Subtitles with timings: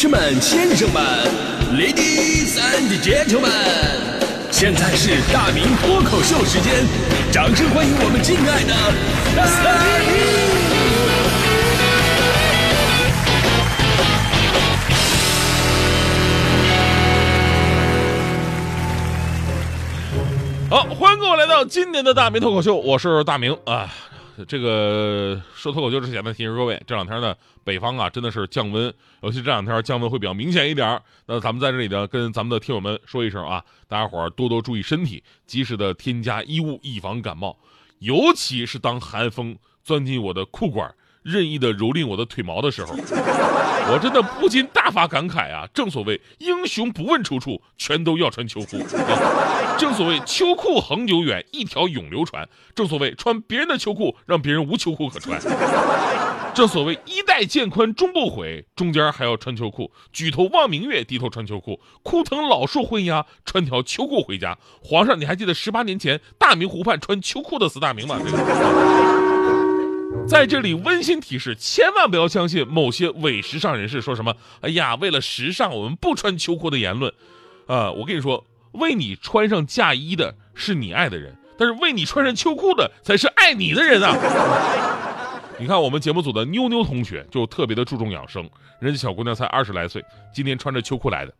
[0.00, 1.02] 士们、先生们
[1.74, 3.50] ，Ladies and Gentlemen，
[4.50, 6.86] 现在是大明脱口秀时间，
[7.30, 8.72] 掌声欢迎我们敬爱的
[9.36, 9.44] 大
[20.70, 20.70] 明！
[20.70, 23.92] 好，欢迎各位来到今年的大明脱口秀，我是大明啊。
[24.46, 27.34] 这个说脱口秀之前呢，提醒各位，这两天呢，
[27.64, 28.92] 北方啊真的是降温，
[29.22, 31.00] 尤其这两天降温会比较明显一点。
[31.26, 37.58] 那咱们在这里呢，跟咱们的听友们说一声啊，大家伙儿多多注意身体，及时的添加衣物，以防感冒。
[37.98, 45.68] 尤其是当寒风钻进我的裤管，任意的蹂躏我的腿毛的时候，我真的不禁大发感慨啊！
[45.74, 48.78] 正所谓英雄不问出处，全都要穿秋裤。
[49.78, 52.48] 正所谓秋裤恒久远，一条永流传。
[52.74, 55.40] 正所谓穿别人的秋裤，让别人无秋裤可穿。
[56.54, 59.90] 正所谓衣带渐宽终不悔，中间还要穿秋裤。
[60.12, 61.80] 举头望明月，低头穿秋裤。
[62.02, 64.58] 枯藤老树昏鸦，穿条秋裤回家。
[64.82, 68.18] 皇上，你还记得十八年前大明湖畔穿秋裤的四大名吗？
[68.24, 69.29] 这个。
[70.28, 77.12] 在这里温馨提示，千万不要相信某些伪时尚人士说什么“哎呀，为了时尚，我们不穿秋裤”的言论。
[77.66, 84.16] 啊，我跟你说，为你穿上嫁衣的是你爱的人，但是为你穿上秋裤的才是爱你的人啊！
[85.58, 91.32] 你看，我们节目组的妞妞同学就特别的注重养生，人家小姑娘才二十来岁，今天穿着秋裤来的。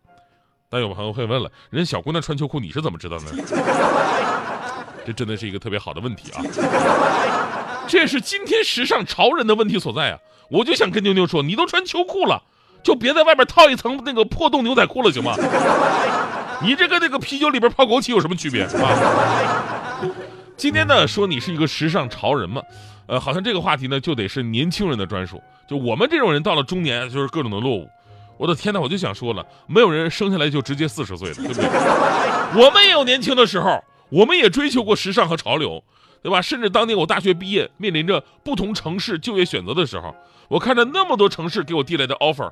[0.69, 3.33] 但有朋友会问了，人家小姑娘穿秋裤，你是怎么知道呢？
[5.07, 6.45] 这真的是一个特别好的问题啊！
[7.91, 10.19] 这是今天时尚潮人的问题所在啊！
[10.49, 12.41] 我就想跟妞妞说，你都穿秋裤了，
[12.85, 15.35] 就别在外边套一层那个破洞牛仔裤了，行吗？
[16.63, 20.01] 你这跟那个啤酒里边泡枸杞有什么区别啊？
[20.57, 22.63] 今天呢，说你是一个时尚潮人嘛，
[23.09, 27.89] 呃，好像这个话题呢就得是年轻人的专属，就我们这种人到了中年就是各种的落伍。
[28.37, 31.65] 我的天哪，我就想说了，没有人生下来就直接四十岁的，对不对？
[32.55, 35.83] 我们也有年轻的时候，我们也追求过时尚和潮流。
[36.23, 36.43] 对吧？
[36.43, 40.15] 甚至当年我大学毕业，面临着不同城市就业选择的时候，
[40.49, 42.51] 我看着那么多城市给我递来的 offer，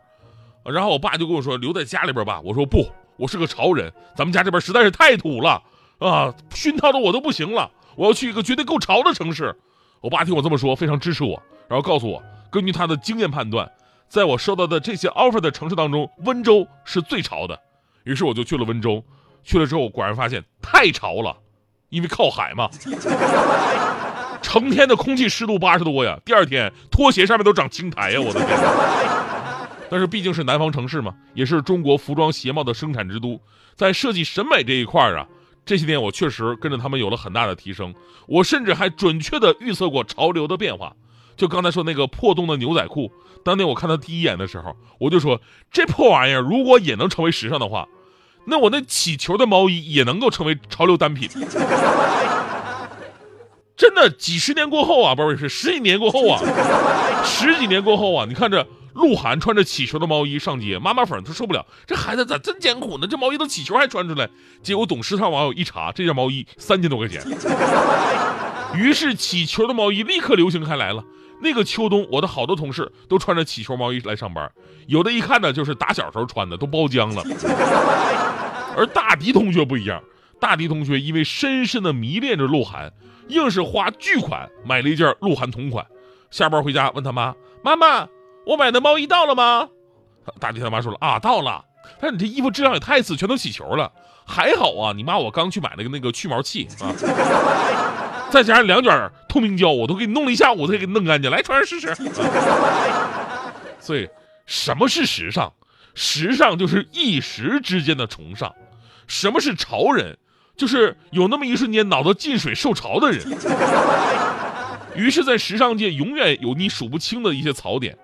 [0.65, 5.63] 然后我爸就跟我说：“留在家里边吧。”我说：“不，我是个潮人，咱们家这边实在是太土了
[5.99, 7.71] 啊，熏陶的我都不行了。
[7.97, 9.55] 我要去一个绝对够潮的城市。”
[10.01, 13.69] 我爸听我这么说，非常支持我，然后告诉我，根据他的经验判断，
[14.09, 17.61] 在我收到的这些 offer 的城市当中，温州是最潮的。
[18.05, 19.03] 于是我就去了温州，
[19.43, 21.37] 去了之后果然发现太潮了。
[21.91, 22.69] 因为靠海嘛，
[24.43, 28.59] 成天的空气湿度八十多呀，第二天拖鞋上面都长青苔呀，我的天！
[29.91, 33.41] 但是毕竟是南方城市嘛，也是中国服装鞋帽的生产之都，
[33.75, 35.27] 在设计审美这一块啊，
[35.65, 37.95] 这些年我确实跟着他们有了很大的提升。
[38.27, 40.93] 我甚至还准确的预测过潮流的变化。
[41.39, 43.11] 就刚才说那个破洞的牛仔裤，
[43.43, 45.41] 当年我看他第一眼的时候，我就说
[45.71, 47.89] 这破玩意儿如果也能成为时尚的话。
[48.51, 51.29] 那我那起球的毛衣也能够成为潮流单品，
[53.77, 56.41] 真的几十年过后啊，不是是十几年过后啊，
[57.25, 63.07] 十几年过后啊，你看这鹿晗穿着起球的毛衣上街，妈妈粉他受不了，这孩子咋真艰苦呢？
[63.07, 64.29] 这毛衣都起球还穿出来，
[64.63, 67.23] 结果懂时尚网友一查，这件毛衣三千多块钱，
[68.75, 71.05] 于是起球的毛衣立刻流行开来了。
[71.41, 74.51] 那个秋冬，我的好多同事都穿着起球毛衣来上班，
[74.89, 77.23] 有的一看呢就是打小时候穿的，都包浆了。
[78.79, 80.01] 而大迪同学不一样，
[80.41, 82.93] 大迪同学因为深深的迷恋着鹿晗，
[83.27, 85.85] 硬是花巨款买了一件鹿晗同款。
[86.31, 87.35] 下班回家问他妈
[87.65, 88.07] ：“妈妈，
[88.47, 89.69] 我买的毛衣到了吗？”
[90.39, 91.65] 大迪他妈说了：“啊，到了。
[92.01, 93.91] 但是你这衣服质量也太次，全都起球了。
[94.25, 96.95] 还好啊，你妈我刚去买了个那个去毛器啊，
[98.31, 101.29] 再加上两卷透明胶，我都给你弄了一下午才给你弄干净。
[101.31, 101.93] 来，穿上试试。
[103.81, 104.09] 所以，
[104.47, 105.53] 什么是时尚？
[105.95, 108.55] 时尚就是一时之间的崇尚。”
[109.09, 110.17] 什么是潮人？
[110.57, 113.25] 就是有那么一瞬间脑子进水受潮的人。
[114.97, 117.97] 于是，在时尚界永远有你数不清的一些槽点。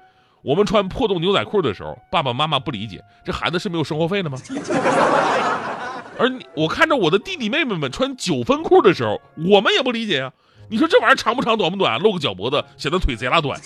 [0.42, 4.38] 我们穿破洞牛仔裤的时候，爸爸妈妈不理解，这孩子是没有生活费的吗？
[6.16, 10.32] 而，我看着我的弟弟妹妹们穿九分裤的时候，我们也不理解呀。
[10.70, 13.60] 你说这玩意儿长不长，短不短，露个脚脖子，显得腿贼拉短，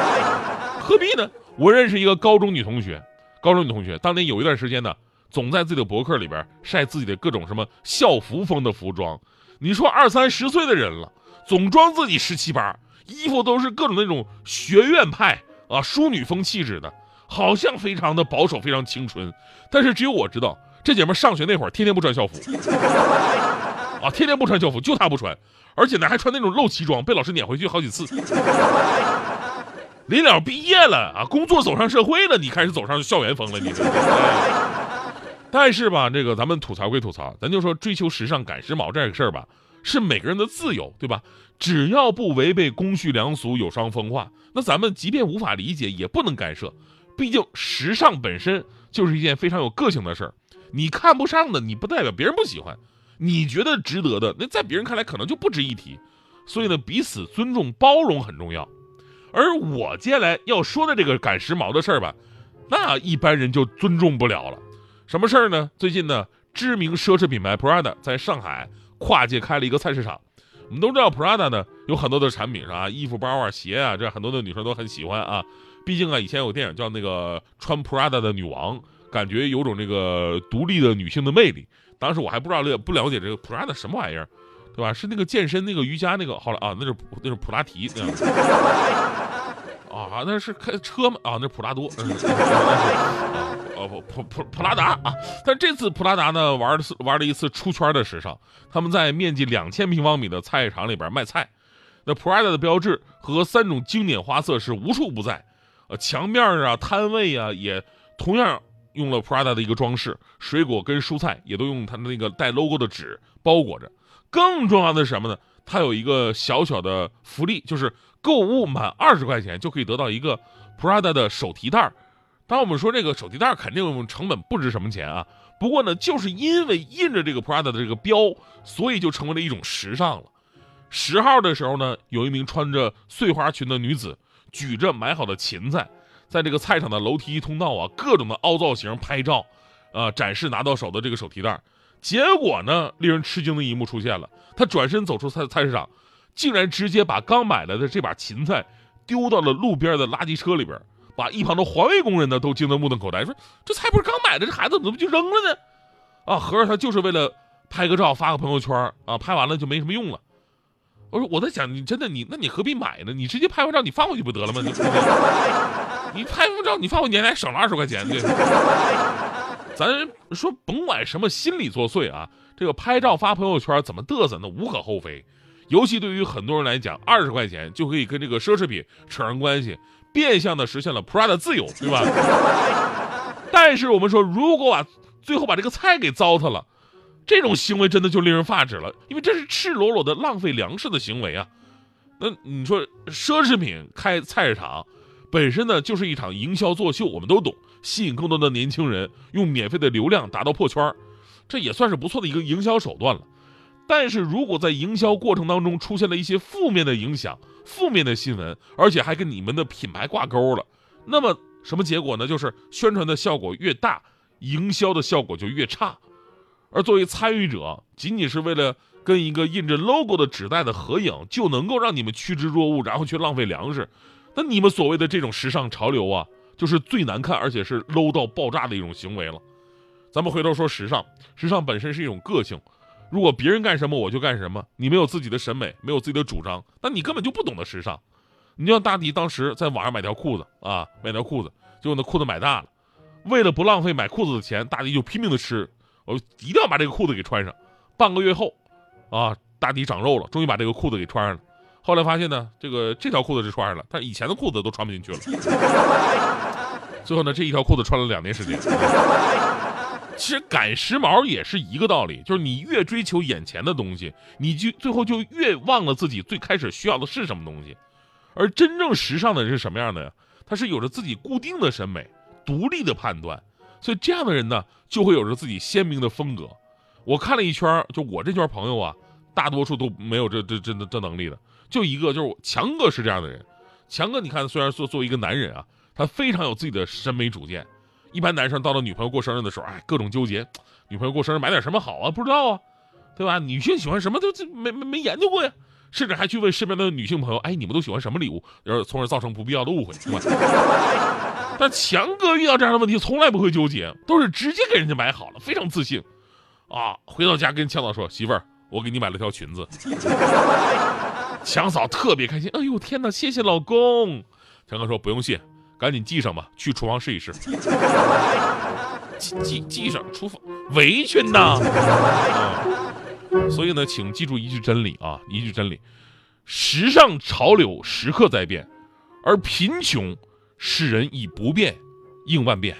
[0.80, 1.28] 何必呢？
[1.56, 3.02] 我认识一个高中女同学，
[3.42, 4.94] 高中女同学当年有一段时间呢。
[5.30, 9.20] 总在自己的博客里边晒自己的各种什么校服风的服装，
[9.58, 11.12] 你说二三十岁的人了，
[11.46, 12.76] 总装自己十七八，
[13.06, 16.92] 衣服都是各种那种学院派啊淑女风气质的，
[17.26, 19.32] 好像非常的保守，非常青春。
[19.70, 22.38] 但是只有我知道，这姐们上学那会儿天天不穿校服，
[24.02, 25.36] 啊，天天不穿校服，就她不穿，
[25.74, 28.06] 而且呢还穿那种露脐装，被老师撵回去好几次。
[30.06, 33.72] 临了毕业了啊，工作走上社会了，你开始走上校园风了，你。
[35.50, 39.46] 但是吧，这个咱们吐槽归吐槽，咱就说追求时尚、赶时髦这个事儿吧，
[39.82, 41.22] 是每个人的自由，对吧？
[41.58, 46.72] 只要不违背公序良俗、有伤风化，那咱们即便无法理解，也不能干涉。
[47.16, 50.34] 毕竟时尚本身就是一件非常有个性的事儿，
[50.70, 52.74] 你看不上的，你不代表别人不喜欢；
[53.16, 55.98] 你觉得值得的，那在别人看来可能就不值一提。
[56.44, 58.68] 所以呢，彼此尊重、包容很重要。
[59.32, 62.14] 而 我接下来要说的这个赶时髦的事儿吧，
[62.68, 64.58] 那一般人就尊重不了了。
[65.06, 65.70] 什么事儿呢？
[65.78, 68.68] 最近呢，知名奢侈品牌 Prada 在上海
[68.98, 70.20] 跨界开了一个菜市场。
[70.68, 72.88] 我们都知道 Prada 呢有很多的产品是吧？
[72.88, 75.44] 衣服、包啊、鞋啊，这很多的女生都很喜欢啊。
[75.84, 78.80] 毕竟啊，以前有电影叫那个穿 Prada 的女王，
[79.12, 81.68] 感觉有种这个独立的女性的魅力。
[82.00, 84.28] 当时我还不知道了不了解这个 Prada 什么玩意儿，
[84.74, 84.92] 对吧？
[84.92, 86.92] 是那个健身那个瑜伽那个，后来啊，那是
[87.22, 88.10] 那是普拉提那样。
[90.10, 91.18] 啊，那是开车吗？
[91.22, 91.88] 啊，那是普拉多。
[91.88, 91.94] 啊
[93.88, 95.14] 普普普普拉达啊，
[95.44, 98.36] 但这次普拉达呢玩的是玩了一次出圈的时尚，
[98.70, 101.48] 他们在面积两千平方米的菜市场里边卖菜，
[102.04, 105.44] 那 Prada 的标志和三种经典花色是无处不在，
[105.88, 107.84] 呃，墙面啊、摊位啊也
[108.18, 108.60] 同样
[108.94, 113.92] 用了 Prada 的一个装饰，水果跟蔬菜也都用它的那个带 logo 的纸包裹着。
[114.30, 115.36] 更重要的是什么呢？
[115.64, 117.92] 它有一个小小的福利，就是
[118.26, 120.36] 购物满二十块钱就可以得到一个
[120.80, 121.92] Prada 的手提袋儿。
[122.44, 125.24] 当然，我们说这个手提袋儿肯定成本不值什么钱啊。
[125.60, 128.16] 不过呢，就是因为印着这个 Prada 的这个标，
[128.64, 130.24] 所以就成为了一种时尚了。
[130.90, 134.18] 十号的时候呢，有一名穿着碎花裙的女子，
[134.50, 135.88] 举着买好的芹菜，
[136.26, 139.46] 在这个菜场的楼梯通道啊，各种的凹造型拍照，
[139.92, 141.62] 啊，展示拿到手的这个手提袋儿。
[142.00, 145.88] 结果呢，令人吃惊的一幕出现了，她转身走出菜菜市场，
[146.36, 148.64] 竟然直接把刚买来的这把芹菜
[149.04, 150.80] 丢到了路边的垃圾车里边。
[151.16, 153.34] 把一旁的环卫工人呢都惊得目瞪口呆，说
[153.64, 155.58] ：“这菜不是刚买的，这孩子怎么就扔了呢？”
[156.30, 157.32] 啊，合着他就是为了
[157.70, 160.20] 拍个照发个朋友圈啊，拍完了就没什么用了。
[161.08, 163.14] 我说我在想，你真的你，那你何必买呢？
[163.14, 164.60] 你直接拍完照你放回去不得了吗？
[164.62, 164.68] 你
[166.20, 168.20] 你拍完照你放回去还省了二十块钱，对。
[169.74, 169.88] 咱
[170.32, 172.28] 说甭管什么心理作祟啊，
[172.58, 175.24] 这个拍照发朋友圈怎么嘚瑟那无可厚非，
[175.68, 179.78] 尤其对于很多人来讲，二十块钱就可以跟这个奢侈品扯上关系。
[180.12, 182.02] 变相的实现了 Prada 自由，对吧？
[183.52, 184.86] 但是我们说，如果把
[185.20, 186.64] 最后把这个菜给糟蹋了，
[187.26, 191.46] 这种行为真的就令人发指了，因为这是赤裸裸的浪费粮食的行为啊！
[192.18, 194.86] 那你说奢侈品开菜市场，
[195.30, 200.94] 本身呢就是一场营销作秀，我们都懂，吸引更多的年轻人，用免费的流量达到破圈
[201.46, 203.20] 这也算是不错的一个营销手段了。
[203.88, 210.66] 但是如果在营销过程当中出现了一些负面的影响、负面的新闻，而且还跟你们的品牌挂钩了，
[211.04, 212.26] 那么什么结果呢？
[212.26, 214.02] 就是宣传的效果越大，
[214.40, 215.96] 营销的效果就越差。
[216.70, 223.88] 而作为参与者，仅仅是为了跟一个印着 logo 的纸袋的合影，就能够让你们趋之若鹜，然后去浪费粮食，
[224.34, 229.40] 那你们所谓的这种时尚潮流啊，就是最难看而且是 low 到爆炸的一种行为了。
[230.10, 231.04] 咱们回头说时尚，
[231.34, 232.60] 时尚本身是一种个性。
[233.10, 237.98] 如果别人干什么我就干什么，你没有自己的审美，没有自己的主张，那你根本就不懂得时尚。
[238.56, 242.66] 你就像大迪当时在网上买条裤子啊，买条裤子，结果那裤子买大了，
[243.24, 245.70] 为了不浪费买裤子的钱，大迪就拼命的吃，
[246.04, 247.54] 我一定要把这个裤子给穿上。
[247.96, 248.52] 半个月后，
[249.10, 251.40] 啊，大迪长肉了，终于把这个裤子给穿上了。
[251.82, 255.18] 后来发现呢，这个这条裤子是穿上了，但以前的裤子都穿不进去了。
[257.04, 258.58] 最后呢，这一条裤子穿了两年时间。
[260.26, 267.76] 其实赶时髦也是一个道理，就是你越追求眼前的东西，你就最后就越忘了自己最开始需要的是什么东西。
[268.34, 270.10] 而真正时尚的人是什么样的呀？
[270.44, 272.04] 他是有着自己固定的审美、
[272.44, 273.40] 独立的判断，
[273.80, 276.48] 所以这样的人呢，就会有着自己鲜明的风格。
[277.04, 278.92] 我看了一圈，就我这圈朋友啊，
[279.32, 281.38] 大多数都没有这这这这能力的，
[281.70, 283.46] 就一个就是强哥是这样的人。
[283.88, 285.64] 强哥，你看，虽然说作为一个男人啊，
[285.94, 287.64] 他非常有自己的审美主见。
[288.16, 290.46] 一般男生到了女朋友过生日的时候，哎，各种纠结，
[290.88, 292.10] 女朋友过生日买点什么好啊？
[292.10, 292.60] 不知道啊，
[293.14, 293.38] 对吧？
[293.38, 295.52] 女性喜欢什么都这没没没研究过呀，
[295.90, 298.42] 甚至还去问身边的女性朋友，哎，你们都喜欢什么礼物？
[298.64, 299.92] 然后从而造成不必要的误会，
[301.60, 306.02] 但强哥遇到这样的问题从来不会纠结，都是直接给人家买好了，非常自信。
[306.68, 309.68] 啊，回到家跟强嫂说，媳妇儿，我给你买了条裙子。
[311.44, 314.24] 强嫂特别开心，哎呦天哪，谢谢老公。
[314.66, 315.38] 强哥说不用谢。
[315.78, 317.32] 赶紧系上吧，去厨房试一试。
[319.18, 320.40] 系系系上，厨房
[320.72, 321.58] 围裙呐。
[323.50, 325.80] 所以呢，请记住一句真理啊，一句真理：
[326.44, 328.66] 时尚潮流时刻在变，
[329.24, 330.16] 而贫穷
[330.58, 331.76] 使人以不变
[332.26, 332.76] 应万变。